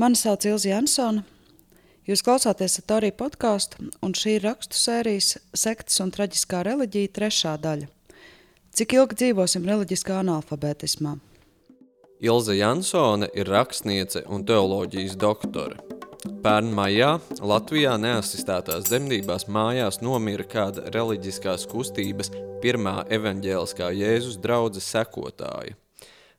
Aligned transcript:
Mani 0.00 0.16
sauc 0.16 0.46
Ilza 0.48 0.70
Jansona. 0.70 1.20
Jūs 2.08 2.22
klausāties 2.24 2.78
Satorija 2.78 3.12
podkāstu, 3.18 3.90
un 4.00 4.14
šī 4.16 4.38
ir 4.38 4.46
rakstu 4.46 4.78
sērijas 4.80 5.34
Sektas 5.52 6.00
un 6.00 6.08
traģiskā 6.14 6.62
reliģija 6.64 7.10
trešā 7.18 7.52
daļa. 7.60 7.88
Cik 8.72 8.94
ilgi 8.96 9.18
dzīvosim 9.20 9.68
reliģiskā 9.68 10.16
analfabētismā? 10.22 11.18
Ilze 12.24 12.56
Jansone 12.56 13.28
ir 13.36 13.52
rakstniece 13.52 14.24
un 14.32 14.46
teoloģijas 14.48 15.18
doktore. 15.20 15.76
Pērn 16.46 16.72
maijā 16.80 17.10
Latvijā 17.52 17.98
neasistētās 18.00 18.88
dzemdībās 18.88 19.50
mājās 19.52 20.00
nomira 20.00 20.48
kāda 20.48 20.88
reliģiskās 20.96 21.68
kustības 21.68 22.32
pirmā 22.64 23.02
evaņģēliskā 23.18 23.92
Jēzus 24.00 24.40
draudzes 24.40 24.88
sekotāja. 24.96 25.76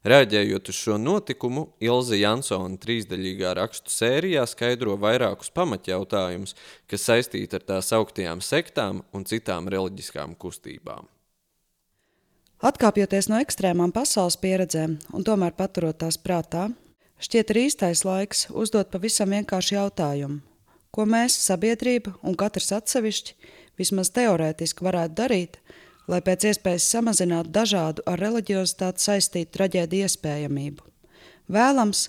Rēģējot 0.02 0.70
uz 0.72 0.78
šo 0.82 0.96
notikumu, 0.98 1.68
Ilze 1.78 2.18
Jansona 2.18 2.80
trīsdaļīgā 2.82 3.52
rakstu 3.60 3.94
sērijā 3.94 4.48
skaidro 4.50 4.96
vairākus 4.98 5.54
pamatjautājumus, 5.54 6.56
kas 6.90 7.06
saistīti 7.06 7.60
ar 7.60 7.66
tās 7.68 7.92
augtajām 7.94 8.42
sektām 8.42 9.04
un 9.14 9.28
citām 9.30 9.70
reliģiskām 9.70 10.34
kustībām. 10.42 11.06
Atkāpjoties 12.66 13.30
no 13.30 13.38
ekstrēmām 13.42 13.94
pasaules 13.94 14.40
pieredzēm 14.42 14.98
un 15.14 15.26
tomēr 15.26 15.54
paturot 15.58 16.00
tās 16.02 16.18
prātā, 16.18 16.72
šķiet 17.22 17.54
ir 17.54 17.62
īstais 17.68 18.02
laiks 18.06 18.48
uzdot 18.50 18.90
pavisam 18.90 19.38
vienkāršu 19.38 19.78
jautājumu. 19.78 20.42
Ko 20.92 21.06
mēs, 21.06 21.38
sabiedrība 21.46 22.18
un 22.26 22.34
katrs 22.36 22.74
atsevišķi, 22.76 23.38
vismaz 23.78 24.10
teorētiski 24.18 24.84
varētu 24.84 25.18
darīt, 25.22 25.62
lai 26.10 26.22
pēc 26.26 26.48
iespējas 26.52 26.88
samazinātu 26.94 27.54
dažādu 27.54 28.06
ar 28.10 28.20
reliģiozitāti 28.22 29.06
saistītu 29.06 29.54
traģēdiju 29.58 30.08
iespējamību. 30.08 30.84
Vēlams, 31.52 32.08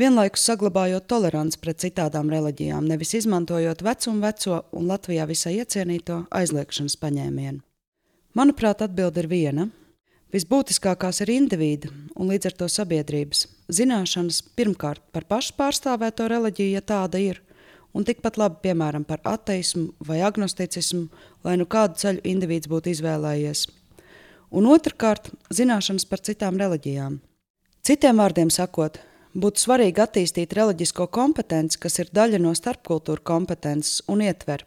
vienlaikus 0.00 0.44
saglabājot 0.48 1.06
toleranci 1.10 1.60
pret 1.60 1.82
citādām 1.84 2.30
reliģijām, 2.32 2.86
nevis 2.88 3.14
izmantojot 3.20 3.82
vecumu 3.84 4.24
veco 4.24 4.64
un 4.72 4.90
Latvijā 4.90 5.26
visai 5.30 5.58
iecienīto 5.60 6.24
aizliekšanas 6.30 6.98
paņēmienu. 7.02 7.62
Manuprāt, 8.34 8.82
atbilde 8.82 9.22
ir 9.22 9.30
viena. 9.30 9.68
Visbūtiskākās 10.34 11.20
ir 11.22 11.30
indivīda 11.30 11.92
un 12.18 12.32
līdz 12.32 12.48
ar 12.50 12.56
to 12.58 12.66
sabiedrības 12.70 13.44
zināšanas 13.70 14.40
pirmkārt 14.58 15.02
par 15.14 15.26
pašu 15.30 15.54
pārstāvēto 15.58 16.26
reliģiju, 16.30 16.74
ja 16.74 16.82
tāda 16.82 17.20
ir, 17.22 17.38
un 17.94 18.04
tikpat 18.06 18.38
labi, 18.40 18.60
piemēram, 18.66 19.06
par 19.06 19.22
ateismu 19.24 19.92
vai 20.06 20.20
agnosticismu, 20.26 21.06
lai 21.46 21.56
nu 21.60 21.68
kādu 21.70 21.98
ceļu 22.02 22.24
indivīds 22.34 22.70
būtu 22.70 22.92
izvēlējies. 22.94 23.66
Un 24.54 24.68
otrkārt, 24.70 25.30
zināšanas 25.54 26.06
par 26.10 26.22
citām 26.22 26.60
reliģijām. 26.60 27.18
Citiem 27.84 28.20
vārdiem 28.20 28.50
sakot, 28.54 29.00
būtu 29.34 29.64
svarīgi 29.64 30.02
attīstīt 30.04 30.54
reliģisko 30.54 31.08
kompetenci, 31.14 31.80
kas 31.80 31.98
ir 32.02 32.12
daļa 32.14 32.42
no 32.42 32.54
starpkultūra 32.54 33.24
kompetences 33.24 34.02
un 34.08 34.22
ietver 34.24 34.66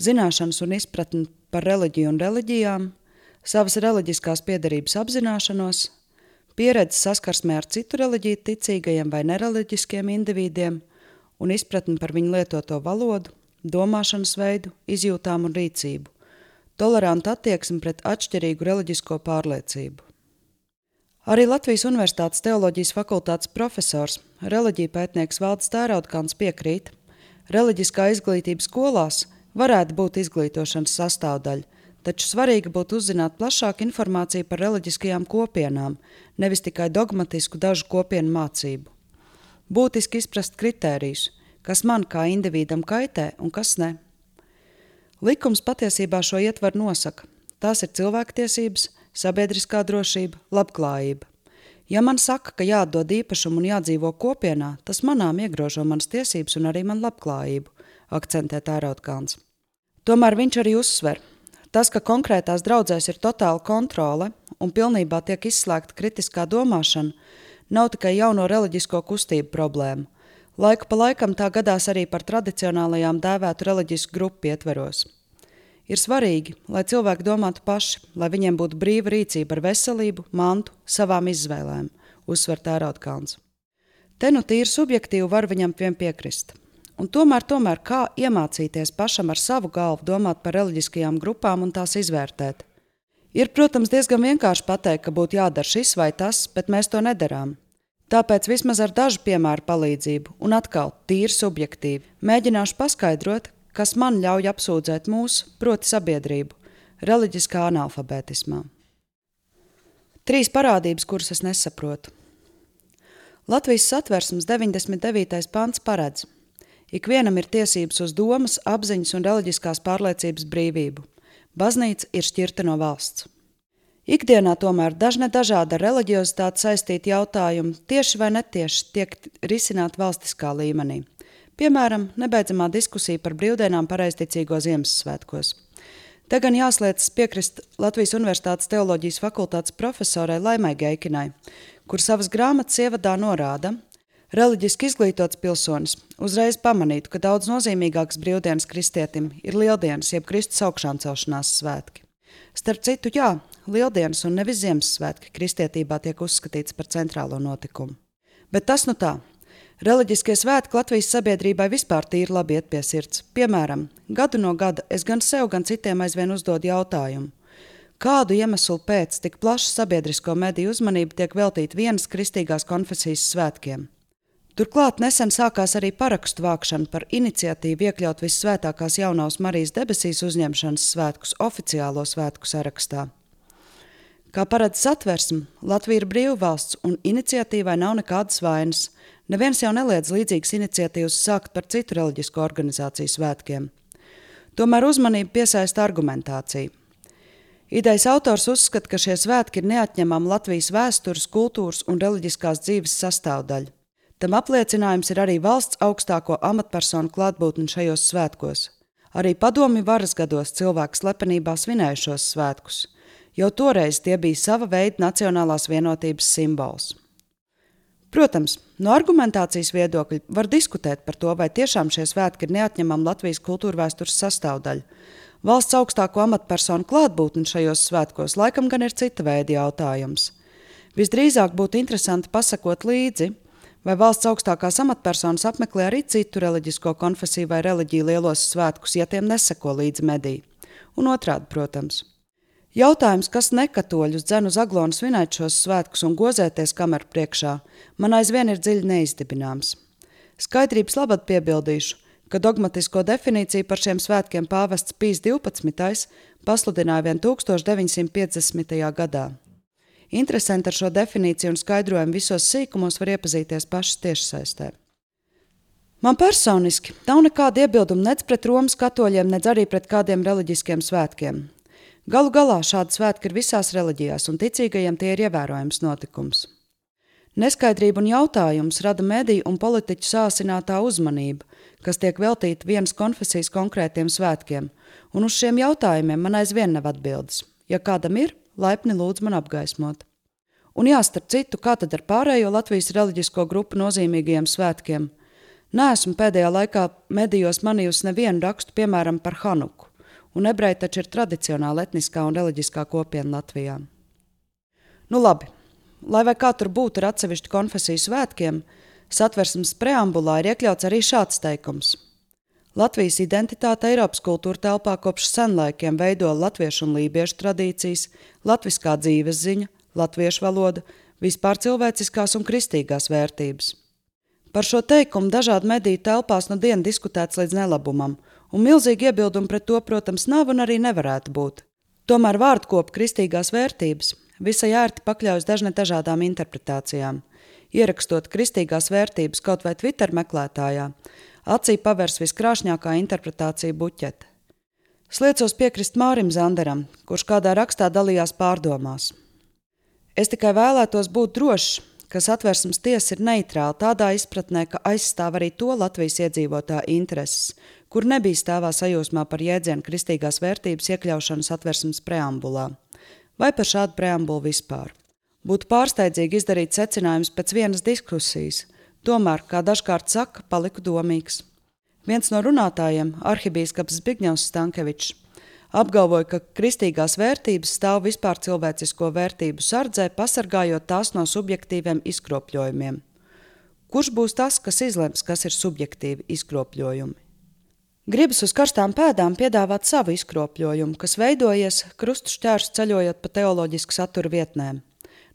zināšanas 0.00 0.62
un 0.64 0.74
izpratni 0.76 1.26
par 1.52 1.66
reliģiju 1.66 2.12
un 2.12 2.20
reliģijām, 2.20 2.90
savas 3.44 3.76
reliģiskās 3.82 4.42
piedarības 4.46 4.96
apzināšanos, 5.00 5.82
pieredzi 6.56 6.98
saskarsmē 7.04 7.58
ar 7.60 7.68
citu 7.68 8.00
reliģiju 8.00 8.40
ticīgajiem 8.48 9.12
vai 9.12 9.22
nereliģiskiem 9.28 10.12
individiem 10.16 10.80
un 11.40 11.54
izpratni 11.54 11.96
par 12.00 12.12
viņu 12.14 12.34
lietoto 12.36 12.78
valodu, 12.84 13.32
domāšanas 13.64 14.36
veidu, 14.40 14.72
izjūtām 14.88 15.48
un 15.48 15.56
rīcību, 15.56 16.12
tolerantu 16.80 17.32
attieksmi 17.32 17.80
pret 17.80 18.04
atšķirīgu 18.06 18.68
reliģisko 18.68 19.18
pārliecību. 19.24 20.06
Arī 21.30 21.44
Latvijas 21.46 21.84
Universitātes 21.84 22.40
teoloģijas 22.44 22.94
fakultātes 22.96 23.50
profesors, 23.52 24.20
reliģija 24.40 24.92
pētnieks 24.94 25.40
Valdis 25.42 25.68
Tērautkāns 25.72 26.36
piekrīt, 26.40 26.88
reliģiskā 27.52 28.08
izglītība 28.14 28.64
skolās 28.64 29.26
varētu 29.56 29.96
būt 29.98 30.16
izglītošanas 30.22 30.96
sastāvdaļa, 30.96 31.66
taču 32.06 32.30
svarīgi 32.30 32.72
būtu 32.72 33.00
uzzināt 33.00 33.36
plašāku 33.40 33.84
informāciju 33.84 34.48
par 34.48 34.64
reliģiskajām 34.64 35.28
kopienām, 35.28 35.98
nevis 36.40 36.64
tikai 36.64 36.88
dogmatisku 36.88 37.60
dažu 37.60 37.84
kopienu 37.92 38.32
mācību. 38.38 38.88
Būtiski 39.70 40.18
izprast 40.18 40.56
kritērijus, 40.58 41.28
kas 41.62 41.84
man 41.86 42.02
kā 42.02 42.24
individam 42.26 42.82
kaitē 42.82 43.32
un 43.38 43.52
kas 43.54 43.76
ne. 43.78 43.94
Likums 45.22 45.60
patiesībā 45.62 46.22
šo 46.26 46.40
ietvaru 46.42 46.80
nosaka. 46.80 47.28
Tās 47.60 47.84
ir 47.84 47.92
cilvēktiesības, 47.94 48.88
sabiedriskā 49.14 49.82
drošība, 49.86 50.40
labklājība. 50.50 51.28
Ja 51.90 52.02
man 52.06 52.18
saka, 52.22 52.54
ka 52.56 52.64
jādod 52.64 53.10
īpašumu 53.10 53.60
un 53.60 53.68
jādzīvo 53.68 54.12
kopienā, 54.22 54.76
tas 54.86 55.02
manām 55.06 55.38
iegrožo 55.42 55.84
manas 55.84 56.08
tiesības 56.10 56.56
un 56.60 56.70
arī 56.70 56.84
man 56.86 57.02
labklājību, 57.02 57.70
akcentē 58.14 58.60
Tērautkāns. 58.66 59.38
Tomēr 60.06 60.38
viņš 60.38 60.58
arī 60.62 60.76
uzsver, 60.78 61.20
tas, 61.74 61.90
ka 61.90 62.02
konkrētās 62.02 62.62
draudzēs 62.66 63.10
ir 63.10 63.18
totāla 63.22 63.62
kontrole 63.62 64.30
un 64.58 64.74
pilnībā 64.74 65.20
tiek 65.26 65.50
izslēgta 65.50 65.94
kritiskā 65.98 66.46
domāšana, 66.46 67.14
nav 67.70 67.92
tikai 67.94 68.16
jauno 68.18 68.46
reliģisko 68.50 69.02
kustību 69.06 69.50
problēma. 69.54 70.06
Laiku 70.60 70.90
pa 70.90 70.98
laikam 70.98 71.32
tā 71.38 71.48
gadās 71.54 71.86
arī 71.88 72.04
par 72.10 72.24
tradicionālajām 72.26 73.22
dēvētu 73.22 73.66
reliģisku 73.70 74.12
grupu 74.12 74.50
ietveros. 74.50 75.06
Ir 75.90 75.98
svarīgi, 75.98 76.54
lai 76.70 76.84
cilvēki 76.86 77.24
domātu 77.26 77.64
paši, 77.66 78.02
lai 78.14 78.28
viņiem 78.30 78.58
būtu 78.60 78.78
brīva 78.78 79.10
rīcība 79.14 79.56
ar 79.56 79.64
veselību, 79.64 80.26
mantu, 80.30 80.74
savām 80.86 81.30
izvēlēm, 81.32 81.88
uzsver 82.30 82.60
Tērautkāns. 82.62 83.38
Te 84.20 84.30
nu 84.30 84.44
tīri 84.44 84.68
subjektīvi 84.68 85.26
var 85.32 85.48
viņam 85.50 85.74
vien 85.78 85.96
piekrist. 85.96 86.52
Un 87.00 87.08
tomēr, 87.08 87.42
tomēr, 87.48 87.80
kā 87.80 88.04
iemācīties 88.20 88.92
pašam 88.92 89.32
ar 89.32 89.40
savu 89.40 89.70
galvu 89.72 90.04
domāt 90.04 90.42
par 90.44 90.58
reliģiskajām 90.58 91.18
grupām 91.22 91.64
un 91.64 91.72
tās 91.72 91.96
izvērtēt? 91.96 92.66
Ir, 93.30 93.50
protams, 93.54 93.90
diezgan 93.92 94.24
vienkārši 94.24 94.64
pateikt, 94.66 95.04
ka 95.06 95.14
būtu 95.14 95.38
jādara 95.38 95.66
šis 95.66 95.94
vai 95.98 96.10
tas, 96.10 96.48
bet 96.50 96.70
mēs 96.72 96.90
to 96.90 97.02
nedarām. 97.04 97.54
Tāpēc 98.10 98.48
vismaz 98.50 98.80
ar 98.82 98.90
dažu 98.90 99.20
piemēru 99.22 99.62
palīdzību, 99.68 100.34
un 100.42 100.56
atkal 100.56 100.90
tīri 101.06 101.30
subjektīvi, 101.30 102.02
mēģināšu 102.26 102.74
paskaidrot, 102.80 103.52
kas 103.70 103.94
man 103.94 104.18
ļauj 104.18 104.50
apsūdzēt 104.50 105.06
mūsu, 105.06 105.46
proti, 105.62 105.86
sabiedrību, 105.92 106.58
reliģiskā 107.06 107.68
analfabētismā. 107.68 108.64
Trīs 110.26 110.50
parādības, 110.50 111.06
kuras 111.06 111.30
es 111.30 111.44
nesaprotu. 111.46 112.10
Latvijas 113.50 113.86
satversmes 113.90 114.46
99. 114.46 115.46
pants 115.54 115.82
paredz, 115.82 116.26
ka 116.26 116.98
ikvienam 116.98 117.38
ir 117.38 117.46
tiesības 117.50 118.02
uz 118.04 118.12
domas, 118.14 118.58
apziņas 118.66 119.14
un 119.16 119.26
reliģiskās 119.26 119.80
pārliecības 119.86 120.46
brīvību. 120.50 121.06
Baznīca 121.58 122.08
ir 122.14 122.26
šķirta 122.26 122.64
no 122.66 122.76
valsts. 122.80 123.26
Ikdienā 124.10 124.56
tomēr 124.58 124.94
dažne 124.98 125.28
dažādi 125.30 125.76
ar 125.76 125.84
reliģiozitāti 125.84 126.64
saistīti 126.64 127.12
jautājumi 127.12 127.76
tieši 127.90 128.18
vai 128.18 128.30
netieši 128.34 128.86
tiek 128.94 129.16
risināti 129.46 130.00
valstiskā 130.00 130.50
līmenī. 130.56 131.02
Piemēram, 131.60 132.08
nebeidzamā 132.16 132.70
diskusija 132.72 133.20
par 133.20 133.36
brīvdienām 133.36 133.86
pareizticīgo 133.90 134.58
Ziemassvētkos. 134.64 135.52
Te 136.30 136.38
gan 136.40 136.54
jāsliecas 136.56 137.10
piekrist 137.12 137.60
Latvijas 137.82 138.14
Universitātes 138.16 138.70
teoloģijas 138.70 139.20
fakultātes 139.20 139.74
profesorai 139.76 140.38
Laimai 140.40 140.76
Geikinai, 140.78 141.32
kur 141.90 142.00
savas 142.00 142.30
grāmatas 142.32 142.78
ievadā 142.80 143.16
norāda, 143.18 143.74
Reliģiski 144.30 144.86
izglītots 144.86 145.38
pilsonis 145.42 145.96
uzreiz 146.22 146.54
pamanītu, 146.62 147.10
ka 147.10 147.18
daudz 147.18 147.48
nozīmīgākas 147.50 148.20
brīvdienas 148.22 148.68
kristietim 148.70 149.32
ir 149.42 149.58
lieldienas, 149.58 150.12
jeb 150.14 150.28
Kristus 150.28 150.62
augšām 150.62 151.00
celšanās 151.02 151.50
svētki. 151.58 152.04
Starp 152.54 152.84
citu, 152.86 153.10
jā, 153.10 153.32
lieldienas 153.66 154.22
un 154.28 154.38
nevis 154.38 154.62
Ziemassvētki 154.62 155.34
kristietībā 155.34 155.98
tiek 155.98 156.22
uzskatīts 156.22 156.78
par 156.78 156.86
centrālo 156.94 157.42
notikumu. 157.42 157.98
Bet 158.54 158.70
tas 158.70 158.86
nu 158.86 158.94
tā. 158.94 159.16
Reliģiskie 159.82 160.38
svētki 160.38 160.78
Latvijas 160.78 161.10
sabiedrībai 161.10 161.66
vispār 161.74 162.06
tīri 162.06 162.30
labi 162.30 162.60
iet 162.60 162.70
pie 162.70 162.86
sirds. 162.86 163.24
Piemēram, 163.34 163.88
gadu 164.06 164.38
no 164.38 164.54
gada 164.54 164.86
es 164.94 165.02
gan 165.02 165.18
sev, 165.18 165.50
gan 165.50 165.66
citiem 165.66 166.06
aizvien 166.06 166.30
uzdodu 166.30 166.70
jautājumu. 166.70 167.32
Kādu 167.98 168.38
iemeslu 168.38 168.78
pēc 168.86 169.24
tik 169.24 169.42
plaša 169.42 169.80
sabiedrisko 169.80 170.38
mediju 170.38 170.70
uzmanība 170.70 171.18
tiek 171.18 171.34
veltīta 171.34 171.74
vienas 171.76 172.06
kristīgās 172.06 172.68
konfesijas 172.68 173.32
svētkiem? 173.34 173.90
Turklāt 174.60 174.98
nesen 175.00 175.30
sākās 175.32 175.72
arī 175.78 175.88
parakstu 175.96 176.42
vākšana 176.44 176.90
par 176.92 177.06
iniciatīvu 177.16 177.86
iekļaut 177.86 178.18
visvētākās 178.20 178.98
jaunās 178.98 179.38
Marijas 179.40 179.70
debesīs 179.72 180.20
uzņemšanas 180.26 180.84
svētkus 180.92 181.32
oficiālo 181.40 182.04
svētku 182.04 182.50
sarakstā. 182.50 183.06
Kā 184.36 184.44
paredz 184.44 184.82
satversme, 184.84 185.46
Latvija 185.64 186.02
ir 186.02 186.06
brīva 186.12 186.36
valsts 186.42 186.76
un 186.84 186.98
iniciatīvai 187.00 187.78
nav 187.80 187.96
nekādas 188.02 188.42
vainas. 188.44 188.82
Neviens 189.32 189.64
jau 189.64 189.72
neliedz 189.72 190.12
līdzīgas 190.12 190.52
iniciatīvas 190.60 191.16
sākt 191.24 191.56
par 191.56 191.64
citu 191.64 191.96
reliģisko 192.02 192.44
organizāciju 192.44 193.16
svētkiem. 193.16 193.72
Tomēr 194.60 194.90
uzmanību 194.92 195.38
piesaista 195.40 195.88
argumentācija. 195.88 196.68
Idejas 197.72 198.10
autors 198.12 198.50
uzskata, 198.52 198.92
ka 198.92 199.00
šie 199.00 199.16
svētki 199.24 199.64
ir 199.64 199.72
neatņemama 199.72 200.36
Latvijas 200.36 200.68
vēstures, 200.68 201.30
kultūras 201.32 201.86
un 201.88 202.04
reliģiskās 202.04 202.66
dzīves 202.68 203.00
sastāvdaļa. 203.06 203.79
Tam 204.20 204.34
apliecinājums 204.36 205.08
ir 205.14 205.18
arī 205.22 205.38
valsts 205.40 205.78
augstāko 205.80 206.36
amatpersonu 206.44 207.08
klātbūtne 207.14 207.70
šajos 207.72 208.02
svētkos. 208.10 208.66
Arī 209.16 209.32
padomi 209.32 209.80
varas 209.80 210.12
gados 210.14 210.52
cilvēki 210.58 211.00
slepenībā 211.00 211.54
svinēja 211.56 211.96
šos 212.02 212.26
svētkus. 212.34 212.82
Jau 213.40 213.48
toreiz 213.50 214.02
tie 214.04 214.18
bija 214.20 214.36
sava 214.36 214.68
veida 214.68 215.00
nacionālās 215.06 215.70
vienotības 215.72 216.28
simbols. 216.36 216.90
Protams, 218.12 218.58
no 218.82 218.92
argumentācijas 218.92 219.72
viedokļa 219.72 220.20
var 220.36 220.50
diskutēt 220.52 221.06
par 221.06 221.16
to, 221.16 221.32
vai 221.38 221.48
tiešām 221.48 221.88
šie 221.94 222.04
svētki 222.10 222.44
ir 222.48 222.56
neatņemama 222.58 223.12
Latvijas 223.12 223.40
kultūra 223.40 223.86
vēstures 223.86 224.20
sastāvdaļa. 224.20 224.82
Valsts 225.46 225.78
augstāko 225.78 226.26
amatpersonu 226.26 226.84
klātbūtne 226.84 227.48
šajos 227.48 227.88
svētkos 227.88 228.36
laikam 228.36 228.68
gan 228.68 228.84
ir 228.84 228.92
cita 228.92 229.24
veida 229.24 229.62
jautājums. 229.62 230.34
Visdrīzāk 230.98 231.54
būtu 231.56 231.80
interesanti 231.80 232.28
pasakot 232.28 232.84
līdzi, 232.84 233.30
vai 233.84 233.96
valsts 233.98 234.28
augstākās 234.28 234.80
amatpersonas 234.82 235.46
apmeklē 235.48 235.88
arī 235.88 236.02
citu 236.06 236.42
reliģisko 236.44 236.94
konfesiju 237.00 237.50
vai 237.50 237.62
reliģiju 237.66 238.06
lielos 238.10 238.44
svētkus, 238.52 238.96
ja 239.00 239.06
tiem 239.06 239.28
neseko 239.30 239.74
līdzi 239.80 240.06
mediji. 240.06 240.42
Un 240.98 241.10
otrādi, 241.12 241.48
protams. 241.50 242.04
Jautājums, 242.76 243.26
kas 243.32 243.50
nekatoļus 243.50 244.28
dzen 244.28 244.46
uz 244.46 244.56
aglonu 244.60 244.94
svinēt 244.94 245.34
šos 245.40 245.56
svētkus 245.64 246.04
un 246.06 246.14
gozēties 246.14 246.74
kameru 246.78 247.08
priekšā, 247.10 247.56
man 247.98 248.14
aizvien 248.14 248.52
ir 248.52 248.60
dziļi 248.62 248.86
neizdibināms. 248.86 249.74
Skaidrības 250.38 250.96
labad 251.00 251.26
piebildīšu, 251.26 251.98
ka 252.30 252.38
dogmatisko 252.38 253.02
definīciju 253.08 253.66
par 253.66 253.82
šiem 253.82 253.98
svētkiem 253.98 254.46
pāvests 254.46 254.94
Pīs 254.94 255.18
12. 255.24 256.06
pasludināja 256.46 257.08
vien 257.08 257.18
1950. 257.18 258.78
gadā. 258.94 259.30
Interesanti 260.10 260.70
ar 260.70 260.74
šo 260.74 260.90
definīciju 260.90 261.52
un 261.52 261.58
skaidrojumu 261.58 262.16
visos 262.16 262.46
sīkumos 262.50 262.98
var 262.98 263.12
iepazīties 263.14 263.68
pašas 263.70 264.00
tiešsaistē. 264.02 264.72
Man 266.02 266.16
personiski 266.16 266.94
nav 267.06 267.20
nekāda 267.26 267.66
iebilduma 267.66 268.08
nec 268.08 268.24
pret 268.26 268.46
Romas 268.48 268.74
katoļiem, 268.80 269.28
nec 269.30 269.46
arī 269.46 269.66
pret 269.68 269.86
kādiem 269.86 270.24
reliģiskiem 270.26 270.80
svētkiem. 270.82 271.42
Galu 272.10 272.32
galā 272.34 272.56
šādi 272.64 272.96
svētki 272.96 273.28
ir 273.28 273.36
visās 273.36 273.74
reliģijās, 273.76 274.26
un 274.32 274.40
ticīgajiem 274.40 274.96
tie 274.98 275.12
ir 275.12 275.26
ievērojams 275.28 275.82
notikums. 275.84 276.46
Neskaidrība 277.38 278.00
un 278.02 278.08
jautājums 278.10 278.80
rada 278.82 279.04
mediju 279.06 279.44
un 279.46 279.60
politiķu 279.60 280.08
sāsinātā 280.08 280.80
uzmanība, 280.82 281.46
kas 281.84 282.00
tiek 282.02 282.18
veltīta 282.18 282.66
vienas 282.66 282.96
konfesijas 282.96 283.52
konkrētiem 283.54 284.10
svētkiem, 284.10 284.72
un 285.14 285.28
uz 285.28 285.36
šiem 285.36 285.60
jautājumiem 285.60 286.26
man 286.26 286.40
aizvien 286.40 286.74
nav 286.74 286.88
atbildes. 286.90 287.44
Ja 287.70 287.78
kādam 287.78 288.18
ir, 288.18 288.34
laipni 288.60 288.96
lūdz 288.96 289.22
man 289.24 289.36
apgaismot. 289.38 290.04
Un 290.78 290.88
jā, 290.88 291.00
starp 291.04 291.28
citu, 291.32 291.58
kā 291.58 291.74
tad 291.80 291.94
ar 291.96 292.04
pārējo 292.06 292.50
Latvijas 292.54 292.92
reliģisko 292.94 293.46
grupu 293.50 293.78
nozīmīgajiem 293.80 294.46
svētkiem? 294.46 295.08
Nē, 295.76 295.86
esmu 295.94 296.14
pēdējā 296.18 296.50
laikā 296.50 296.84
medijos 297.14 297.62
manījusi 297.66 298.08
nevienu 298.08 298.42
rakstu, 298.44 298.74
piemēram, 298.78 299.20
par 299.22 299.38
Hanuku, 299.42 299.88
un 300.34 300.50
ebreji 300.50 300.80
taču 300.84 301.02
ir 301.02 301.10
tradicionāla 301.10 301.86
etniskā 301.86 302.26
un 302.26 302.38
reliģiskā 302.38 302.84
kopiena 302.90 303.38
Latvijā. 303.38 303.78
Nu 305.10 305.22
labi, 305.22 305.50
lai 306.06 306.22
kā 306.34 306.52
tur 306.54 306.70
būtu 306.70 307.02
ar 307.02 307.10
atsevišķu 307.10 307.50
konfesiju 307.50 308.04
svētkiem, 308.06 308.62
satversmes 309.10 309.74
preambulā 309.78 310.38
ir 310.40 310.52
iekļauts 310.54 310.90
arī 310.90 311.02
šāds 311.02 311.42
teikums– 311.42 311.96
Latvijas 312.78 313.16
identitāte 313.18 313.88
Eiropas 313.90 314.22
kultūra 314.22 314.60
telpā 314.62 314.92
kopš 315.02 315.26
senlaikiem 315.26 315.96
veido 315.98 316.30
latviešu 316.30 316.84
un 316.86 316.92
lībiešu 317.00 317.34
tradīcijas, 317.40 318.04
latviskā 318.46 318.94
dzīvesziņa, 319.00 319.66
latviešu 319.98 320.44
valoda, 320.44 320.84
vispār 321.18 321.58
cilvēciskās 321.58 322.36
un 322.38 322.46
kristīgās 322.46 323.10
vērtības. 323.10 323.72
Par 324.54 324.66
šo 324.66 324.84
teikumu 324.86 325.30
dažādu 325.34 325.66
mediju 325.66 325.98
telpās 325.98 326.46
no 326.50 326.58
dienas 326.62 326.86
diskutēts 326.86 327.38
līdz 327.38 327.56
nelabumam, 327.58 328.16
un 328.54 328.62
milzīgi 328.62 329.10
iebildumi 329.10 329.50
pret 329.50 329.66
to, 329.66 329.80
protams, 329.82 330.28
nav 330.30 330.54
un 330.54 330.62
arī 330.62 330.78
nevarētu 330.82 331.34
būt. 331.34 331.64
Tomēr 332.06 332.38
vārdkopa 332.38 332.94
kristīgās 332.94 333.50
vērtības 333.54 334.14
visai 334.42 334.70
ērti 334.78 335.02
pakļaujas 335.06 335.46
dažne 335.46 335.74
dažādām 335.74 336.22
interpretācijām. 336.26 337.20
Ierakstot 337.74 338.30
kristīgās 338.30 338.90
vērtības 338.90 339.42
kaut 339.46 339.66
vai 339.66 339.76
Twitter 339.78 340.10
meklētājā, 340.14 340.88
acī 341.46 341.76
pavērs 341.80 342.20
viskrāšņākā 342.20 342.96
interpretācija 343.00 343.74
buķete. 343.74 344.26
Sliecos 345.10 345.56
piekrist 345.58 345.96
Mārim 345.98 346.30
Zanderam, 346.30 346.84
kurš 347.02 347.24
kādā 347.26 347.54
rakstā 347.58 347.88
dalījās 347.90 348.32
pārdomās. 348.38 349.10
Es 350.14 350.30
tikai 350.30 350.52
vēlētos 350.54 351.08
būt 351.10 351.34
drošs, 351.34 351.80
ka 352.10 352.22
satversmes 352.22 352.78
tiesa 352.82 353.16
ir 353.16 353.24
neitrāla 353.26 353.74
tādā 353.74 354.12
izpratnē, 354.14 354.66
ka 354.70 354.82
aizstāv 354.86 355.38
arī 355.38 355.50
to 355.50 355.74
Latvijas 355.74 356.20
iedzīvotāju 356.22 356.86
intereses, 356.94 357.54
kur 357.90 358.06
nebija 358.06 358.38
stāvā 358.38 358.70
sajūsmā 358.74 359.24
par 359.30 359.42
jēdzienu 359.42 359.82
kristīgās 359.86 360.38
vērtības 360.42 360.92
iekļaušanu 360.94 361.46
satversmes 361.46 362.02
preambulā, 362.06 362.68
vai 363.38 363.50
par 363.50 363.66
šādu 363.66 363.98
preambulu 363.98 364.46
vispār. 364.46 364.94
Būtu 365.46 365.66
pārsteidzīgi 365.70 366.38
izdarīt 366.38 366.76
secinājumus 366.76 367.34
pēc 367.34 367.56
vienas 367.56 367.82
diskusijas– 367.86 368.66
Tomēr, 369.06 369.40
kā 369.48 369.62
dažkārt 369.64 370.12
saka, 370.12 370.42
paliku 370.52 370.82
domīgs. 370.84 371.40
Viens 372.08 372.28
no 372.32 372.42
runātājiem, 372.44 373.14
arhibīskaps 373.24 373.96
Zbigņevs 374.00 374.42
Stankevičs, 374.50 375.14
apgalvoja, 375.72 376.26
ka 376.28 376.40
kristīgās 376.58 377.16
vērtības 377.20 377.72
stāv 377.78 378.02
vispār 378.04 378.40
cilvēcisko 378.44 379.08
vērtību 379.16 379.64
sardzē, 379.64 380.10
pasargājot 380.16 380.84
tās 380.90 381.14
no 381.14 381.24
subjektīviem 381.28 382.02
izkropļojumiem. 382.12 383.00
Kurš 383.90 384.10
būs 384.14 384.36
tas, 384.36 384.58
kas 384.62 384.80
izlems, 384.84 385.24
kas 385.26 385.46
ir 385.48 385.54
subjektīvi 385.56 386.26
izkropļojumi? 386.36 387.16
Gribas 388.10 388.42
uz 388.44 388.52
karstām 388.56 388.92
pēdām 388.96 389.36
piedāvāt 389.38 389.86
savu 389.88 390.12
izkropļojumu, 390.12 390.96
kas 391.00 391.16
veidojies 391.20 391.84
krustu 392.00 392.32
šķērsu 392.34 392.74
ceļojot 392.76 393.20
pa 393.22 393.32
teoloģisku 393.38 393.96
satura 393.96 394.32
vietnēm. 394.32 394.80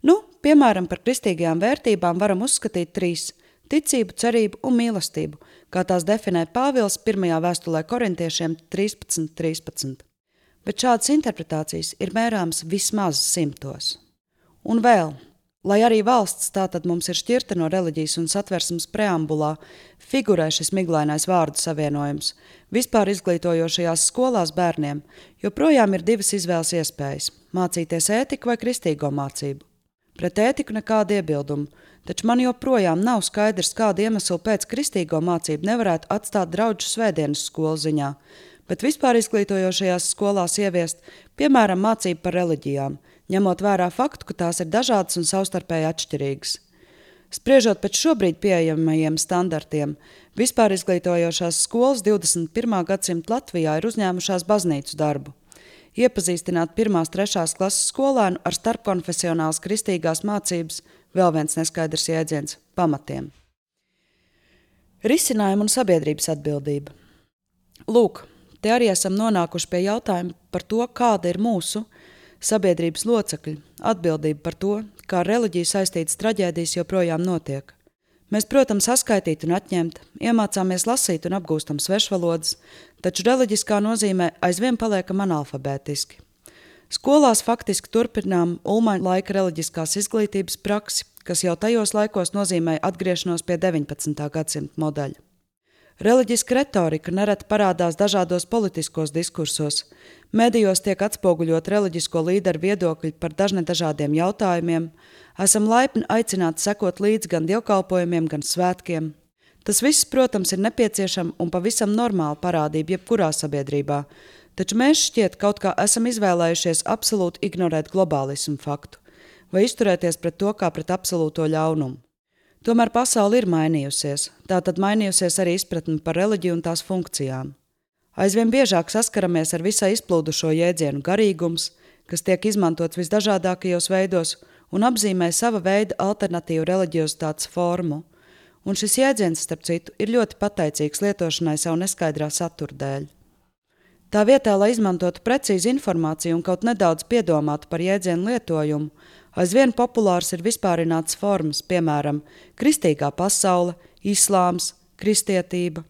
Nu, 0.06 0.16
piemēram, 0.44 0.86
par 0.90 1.02
kristīgajām 1.02 1.62
vērtībām 1.62 2.20
varam 2.20 2.44
uzskatīt 2.46 2.92
trīs 2.94 3.30
ticību, 3.72 4.16
cerību 4.16 4.62
un 4.66 4.76
mīlestību, 4.80 5.38
kā 5.70 5.84
tās 5.84 6.06
definē 6.08 6.46
Pāvils 6.54 6.98
pirmajā 7.04 7.40
vēstulē 7.44 7.86
korintiešiem 7.86 8.58
13.13. 8.70 9.32
13. 9.36 10.06
Bet 10.66 10.82
šādas 10.82 11.12
interpretācijas 11.14 11.94
ir 12.02 12.10
mērāmas 12.16 12.64
vismaz 12.66 13.20
simtos. 13.22 13.92
Un 14.66 14.80
vēl, 14.82 15.12
lai 15.62 15.78
arī 15.86 16.00
valsts 16.06 16.50
tātad 16.54 16.88
mums 16.90 17.06
ir 17.12 17.18
šķirta 17.18 17.54
no 17.58 17.68
reliģijas 17.70 18.16
un 18.18 18.26
satversmes 18.30 18.88
preambulā, 18.90 19.52
figurē 20.02 20.48
šis 20.50 20.72
miglainais 20.74 21.28
vārdu 21.30 21.62
savienojums, 21.62 22.32
vispār 22.74 23.12
izglītojošajās 23.14 24.08
skolās 24.10 24.54
bērniem 24.56 25.04
joprojām 25.44 25.94
ir 25.94 26.06
divas 26.10 26.34
izvēles 26.34 26.74
iespējas– 26.80 27.30
mācīties 27.58 28.10
ētiku 28.18 28.50
vai 28.50 28.58
kristīgo 28.58 29.14
mācību. 29.14 29.65
Pret 30.16 30.38
ētiku 30.40 30.72
nekāda 30.72 31.18
iebilduma, 31.18 31.66
taču 32.08 32.26
man 32.28 32.40
joprojām 32.40 33.02
nav 33.04 33.20
skaidrs, 33.26 33.74
kādu 33.76 34.06
iemeslu 34.06 34.38
pēc 34.40 34.64
kristīgo 34.70 35.20
mācību 35.20 35.68
nevarētu 35.68 36.08
atstāt 36.14 36.52
draugu 36.54 36.86
svētdienas 36.86 37.42
skolu 37.50 37.76
ziņā, 37.82 38.12
bet 38.70 38.84
vispār 38.86 39.18
izglītojošajās 39.20 40.08
skolās 40.14 40.56
ieviest, 40.62 41.02
piemēram, 41.36 41.82
mācību 41.84 42.22
par 42.24 42.38
reliģijām, 42.40 42.96
ņemot 43.32 43.64
vērā 43.68 43.90
faktu, 43.92 44.30
ka 44.30 44.38
tās 44.44 44.62
ir 44.64 44.72
dažādas 44.72 45.20
un 45.20 45.28
savstarpēji 45.28 45.90
atšķirīgas. 45.90 46.58
Spriežot 47.36 47.82
pēc 47.82 47.98
šobrīd 48.00 48.38
pieejamajiem 48.40 49.18
standartiem, 49.20 49.96
vispār 50.38 50.72
izglītojošās 50.76 51.58
skolas 51.66 52.04
21. 52.06 52.78
gadsimta 52.88 53.36
Latvijā 53.36 53.76
ir 53.76 53.88
uzņēmušās 53.90 54.46
baznīcu 54.48 54.96
darbu. 54.96 55.34
Iepazīstināt 55.96 56.76
1.3. 56.76 57.56
klases 57.56 57.88
skolēnu 57.88 58.42
ar 58.44 58.54
starpkonfesionālas 58.54 59.62
kristīgās 59.64 60.24
mācības– 60.24 60.82
Vēl 61.16 61.32
viens 61.32 61.56
neskaidrs 61.56 62.10
jēdziens- 62.10 62.58
pamatiem. 62.78 63.30
Risinājuma 65.04 65.64
un 65.64 65.70
sabiedrības 65.72 66.28
atbildība. 66.34 66.92
Lūk, 67.88 68.24
te 68.60 68.68
arī 68.68 68.90
esam 68.90 69.14
nonākuši 69.16 69.68
pie 69.70 69.80
jautājuma 69.86 70.34
par 70.50 70.62
to, 70.62 70.86
kāda 70.88 71.30
ir 71.30 71.38
mūsu 71.38 71.86
sabiedrības 72.40 73.06
locekļu 73.06 73.56
atbildība 73.80 74.42
par 74.42 74.54
to, 74.54 74.84
kā 75.08 75.20
ar 75.20 75.26
reliģiju 75.26 75.64
saistītas 75.64 76.16
traģēdijas 76.20 76.76
joprojām 76.76 77.22
notiek. 77.22 77.72
Mēs, 78.34 78.46
protams, 78.50 78.88
saskaitīt 78.88 79.44
un 79.46 79.54
atņemt, 79.54 80.00
iemācāmies 80.18 80.86
lasīt 80.88 81.28
un 81.28 81.36
apgūstam 81.38 81.78
svešvalodas, 81.82 82.56
taču 83.04 83.26
reliģiskā 83.28 83.78
nozīmē 83.84 84.32
aizvien 84.42 84.78
paliekam 84.80 85.22
analfabētiski. 85.22 86.18
Skolās 86.90 87.42
faktiski 87.46 87.90
turpinām 87.90 88.58
Ulmaņa 88.66 89.06
laika 89.06 89.38
reliģiskās 89.38 89.96
izglītības 90.02 90.58
praksi, 90.62 91.06
kas 91.26 91.42
jau 91.46 91.54
tajos 91.58 91.94
laikos 91.94 92.34
nozīmēja 92.34 92.82
atgriešanos 92.86 93.46
pie 93.46 93.58
19. 93.62 94.28
gadsimta 94.34 94.82
modeļa. 94.82 95.25
Reliģiska 95.96 96.58
retorika 96.58 97.12
nereti 97.14 97.46
parādās 97.48 97.96
dažādos 97.96 98.44
politiskos 98.44 99.14
diskursos. 99.14 99.86
Medijos 100.28 100.82
tiek 100.84 101.00
atspoguļot 101.00 101.70
reliģisko 101.72 102.20
līderu 102.26 102.60
viedokļi 102.66 103.14
par 103.16 103.32
dažnedāžādiem 103.32 104.18
jautājumiem. 104.18 104.90
Esam 105.40 105.64
laipni 105.70 106.04
aicināti 106.12 106.66
sekot 106.66 107.00
līdzi 107.00 107.32
gan 107.32 107.48
dievkalpojumiem, 107.48 108.28
gan 108.28 108.44
svētkiem. 108.44 109.14
Tas 109.64 109.80
viss, 109.82 110.04
protams, 110.04 110.52
ir 110.52 110.60
nepieciešama 110.66 111.38
un 111.40 111.50
pavisam 111.50 111.96
normāla 111.96 112.36
parādība 112.44 112.98
jebkurā 112.98 113.32
sabiedrībā, 113.32 114.04
taču 114.54 114.76
mēs 114.76 115.08
šķiet 115.08 115.40
kaut 115.40 115.64
kā 115.64 115.72
esam 115.80 116.06
izvēlējušies 116.12 116.84
absolūti 116.92 117.40
ignorēt 117.48 117.88
globālismu 117.94 118.60
faktu 118.60 119.00
vai 119.52 119.64
izturēties 119.66 120.18
pret 120.20 120.36
to 120.42 120.52
kā 120.58 120.70
pret 120.74 120.90
absolūto 120.92 121.46
ļaunumu. 121.48 122.05
Tomēr 122.66 122.90
pasaule 122.90 123.38
ir 123.38 123.46
mainījusies, 123.46 124.30
tā 124.50 124.58
tad 124.58 124.80
mainījusies 124.82 125.38
arī 125.42 125.54
izpratne 125.54 126.00
par 126.02 126.18
reliģiju 126.18 126.56
un 126.56 126.64
tās 126.66 126.82
funkcijām. 126.82 127.52
Aizvien 128.18 128.50
biežāk 128.50 128.90
saskaramies 128.90 129.54
ar 129.54 129.62
visai 129.62 129.92
izplūdušo 129.94 130.50
jēdzienu 130.56 131.04
garīgums, 131.06 131.70
kas 132.10 132.26
tiek 132.26 132.48
izmantots 132.50 132.98
visdažādākajos 132.98 133.90
veidos 133.92 134.34
un 134.74 134.86
apzīmē 134.88 135.30
sava 135.30 135.62
veida 135.62 135.94
alternatīvu 136.02 136.66
reliģiozitātes 136.72 137.52
formu– 137.54 138.02
un 138.66 138.78
šis 138.78 138.98
jēdziens, 139.00 139.44
starp 139.46 139.64
citu, 139.66 139.94
ir 140.02 140.12
ļoti 140.12 140.38
pateicīgs 140.42 141.02
lietošanai 141.04 141.56
savu 141.60 141.78
neskaidrā 141.82 142.28
satura 142.34 142.76
dēļ. 142.82 143.06
Tā 144.10 144.22
vietā, 144.22 144.54
lai 144.54 144.70
izmantotu 144.70 145.22
precīzu 145.26 145.72
informāciju 145.72 146.36
un 146.36 146.42
kaut 146.46 146.62
nedaudz 146.66 147.04
piedomātu 147.10 147.66
par 147.70 147.82
jēdzienu 147.82 148.30
lietojumu, 148.30 148.92
aizvien 149.34 149.74
populārs 149.74 150.30
ir 150.36 150.44
vispārināts 150.46 151.18
formas, 151.18 151.62
piemēram, 151.66 152.22
kristīgā 152.60 153.10
pasaule, 153.18 153.74
islāms, 154.06 154.74
kristietība. 155.02 155.82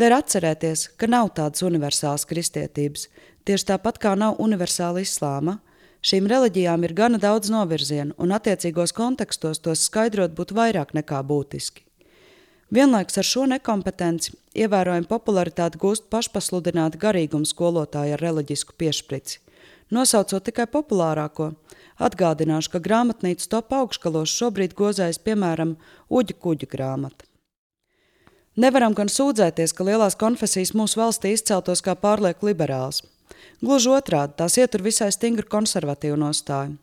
Der 0.00 0.16
atcerēties, 0.16 0.90
ka 0.96 1.08
nav 1.08 1.30
tādas 1.36 1.64
universālas 1.64 2.26
kristietības, 2.28 3.06
tieši 3.48 3.70
tāpat 3.72 4.00
kā 4.00 4.16
nav 4.16 4.40
universāla 4.42 5.04
islāma. 5.04 5.58
Šīm 6.06 6.28
reliģijām 6.30 6.84
ir 6.84 6.92
gana 6.96 7.20
daudz 7.20 7.50
novirzienu, 7.52 8.14
un 8.20 8.32
attiecīgos 8.36 8.92
kontekstos 8.96 9.60
tos 9.64 9.88
skaidrot 9.88 10.36
būtu 10.36 10.56
vairāk 10.56 10.92
nekā 10.96 11.22
būtiski. 11.24 11.85
Vienlaikus 12.74 13.18
ar 13.20 13.26
šo 13.26 13.44
nekompetenci 13.46 14.32
ievērojama 14.58 15.06
popularitāte 15.06 15.78
gūst 15.78 16.08
pašpasludināta 16.10 16.98
garīguma 16.98 17.46
skolotāja 17.46 18.16
ar 18.16 18.24
reliģisku 18.24 18.74
piešprici. 18.74 19.38
Nosaucot 19.94 20.42
tikai 20.48 20.66
populārāko, 20.66 21.52
atgādināšu, 22.02 22.72
ka 22.72 22.82
grāmatnīcas 22.82 23.46
top 23.52 23.70
augšgalos 23.70 24.34
šobrīd 24.34 24.74
gozējas 24.74 25.22
piemēram 25.22 25.76
Uģa 26.10 26.34
kuģa 26.42 26.68
grāmata. 26.72 27.22
Nevaram 28.56 28.96
gan 28.98 29.12
sūdzēties, 29.12 29.70
ka 29.76 29.86
lielās 29.86 30.18
konfesijas 30.18 30.74
mūsu 30.74 30.98
valstī 30.98 31.36
izceltos 31.36 31.84
kā 31.86 31.94
pārlieku 31.94 32.48
liberāls. 32.48 33.04
Gluži 33.62 33.92
otrādi, 33.94 34.34
tās 34.40 34.58
ietur 34.58 34.82
visai 34.82 35.12
stingru 35.14 35.46
konservatīvu 35.46 36.18
nostāju. 36.18 36.74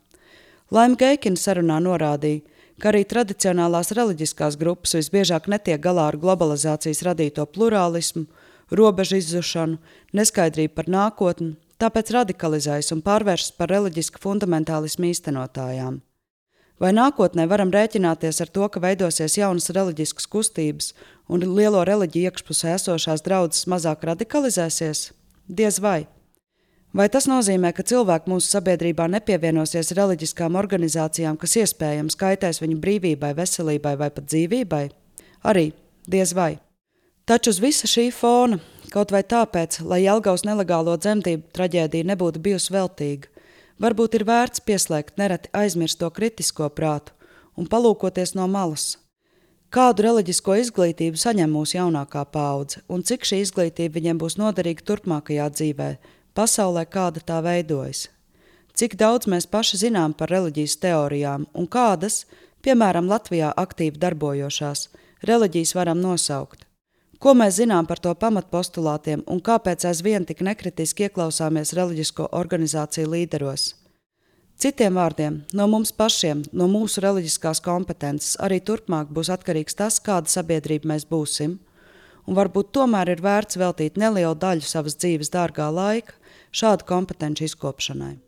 Laima 0.72 0.96
Geikina 0.96 1.36
sarunā 1.36 1.76
norādīja, 1.82 2.40
ka 2.80 2.90
arī 2.90 3.04
tradicionālās 3.08 3.92
reliģiskās 3.96 4.56
grupas 4.60 4.96
visbiežāk 4.98 5.48
netiek 5.50 5.80
galā 5.82 6.08
ar 6.10 6.18
globalizācijas 6.20 7.02
radīto 7.06 7.46
plurālismu, 7.46 8.26
robežu 8.70 9.20
izzušanu, 9.20 9.78
neskaidrību 10.16 10.74
par 10.74 10.90
nākotni, 10.90 11.54
tāpēc 11.82 12.14
radikalizējas 12.16 12.92
un 12.96 13.04
pārvēršas 13.04 13.54
par 13.58 13.72
reliģisku 13.74 14.22
fundamentālismu 14.22 15.10
īstenotājām. 15.12 16.00
Vai 16.82 16.90
nākotnē 16.90 17.46
varam 17.46 17.70
rēķināties 17.70 18.40
ar 18.42 18.50
to, 18.50 18.66
ka 18.68 18.82
veidosies 18.82 19.36
jaunas 19.38 19.70
reliģiskas 19.70 20.26
kustības 20.30 20.90
un 21.30 21.46
lielo 21.54 21.84
reliģiju 21.86 22.32
iekšpusē 22.32 22.74
esošās 22.74 23.22
draudzes 23.22 23.68
mazāk 23.70 24.02
radikalizēsies? 24.10 25.12
Diez 25.46 25.78
vai! 25.78 26.13
Vai 26.94 27.08
tas 27.10 27.24
nozīmē, 27.26 27.72
ka 27.74 27.82
cilvēki 27.82 28.30
mūsu 28.30 28.52
sabiedrībā 28.52 29.08
nepievienosies 29.10 29.88
reliģiskām 29.98 30.54
organizācijām, 30.60 31.34
kas 31.42 31.56
iespējams 31.58 32.14
kaitēs 32.20 32.62
viņu 32.62 32.78
brīvībai, 32.84 33.32
veselībai 33.34 33.96
vai 33.98 34.12
pat 34.14 34.28
dzīvībai? 34.30 34.84
Arī 35.50 35.72
diez 36.06 36.36
vai. 36.38 36.52
Taču 37.26 37.50
uz 37.50 37.58
visa 37.58 37.90
šī 37.90 38.06
fona, 38.14 38.60
kaut 38.94 39.10
vai 39.10 39.24
tāpēc, 39.26 39.80
lai 39.82 40.04
Jelgavas 40.04 40.46
nelegālo 40.46 40.94
dzemdību 40.94 41.50
traģēdija 41.58 42.12
nebūtu 42.14 42.46
bijusi 42.46 42.76
veltīga, 42.76 43.30
varbūt 43.82 44.14
ir 44.14 44.28
vērts 44.30 44.62
pieslēgt 44.62 45.18
nereti 45.18 45.50
aizmirsto 45.50 46.14
kritisko 46.14 46.70
prātu 46.70 47.10
un 47.58 47.66
palūkoties 47.66 48.36
no 48.38 48.46
malas. 48.46 49.00
Kādu 49.74 50.06
reliģisko 50.06 50.62
izglītību 50.62 51.18
saņem 51.18 51.50
mūsu 51.58 51.80
jaunākā 51.80 52.22
paudze, 52.30 52.86
un 52.86 53.02
cik 53.02 53.26
šī 53.26 53.42
izglītība 53.42 53.98
viņiem 53.98 54.20
būs 54.22 54.38
noderīga 54.38 54.86
turpmākajā 54.86 55.48
dzīvē, 55.56 55.96
pasaulē, 56.34 56.84
kāda 56.90 57.22
tā 57.24 57.40
veidojas. 57.44 58.08
Cik 58.74 58.96
daudz 58.98 59.28
mēs 59.30 59.46
paši 59.46 59.84
zinām 59.84 60.16
par 60.18 60.32
reliģijas 60.34 60.80
teorijām 60.82 61.46
un 61.54 61.66
kādas, 61.70 62.24
piemēram, 62.66 63.06
Latvijā 63.06 63.52
aktīvi 63.54 64.00
darbojošās, 64.02 64.88
reliģijas 65.22 65.74
varam 65.78 66.00
nosaukt? 66.02 66.66
Ko 67.22 67.32
mēs 67.38 67.60
zinām 67.60 67.86
par 67.86 68.02
to 68.02 68.10
pamatpostulātiem 68.18 69.22
un 69.30 69.38
kāpēc 69.40 69.86
aizvien 69.88 70.26
tik 70.26 70.42
nekritiski 70.44 71.06
ieklausāmies 71.06 71.72
reliģisko 71.78 72.26
organizāciju 72.36 73.12
līderos? 73.14 73.70
Citiem 74.58 74.98
vārdiem, 74.98 75.38
no 75.54 75.66
mums 75.70 75.90
pašiem, 75.94 76.42
no 76.52 76.66
mūsu 76.70 77.02
reliģiskās 77.02 77.62
kompetences 77.62 78.36
arī 78.42 78.60
turpmāk 78.60 79.08
būs 79.14 79.30
atkarīgs 79.34 79.78
tas, 79.78 79.96
kāda 80.02 80.30
sabiedrība 80.30 80.90
mēs 80.92 81.06
būsim, 81.10 81.56
un 82.26 82.38
varbūt 82.38 82.74
tomēr 82.76 83.14
ir 83.14 83.22
vērts 83.22 83.58
veltīt 83.58 83.98
nelielu 84.00 84.34
daļu 84.34 84.66
savas 84.66 84.98
dzīves 84.98 85.32
dārgā 85.34 85.70
laika 85.74 86.14
šādu 86.54 86.86
kompetenci 86.86 87.48
izkopšanai. 87.48 88.23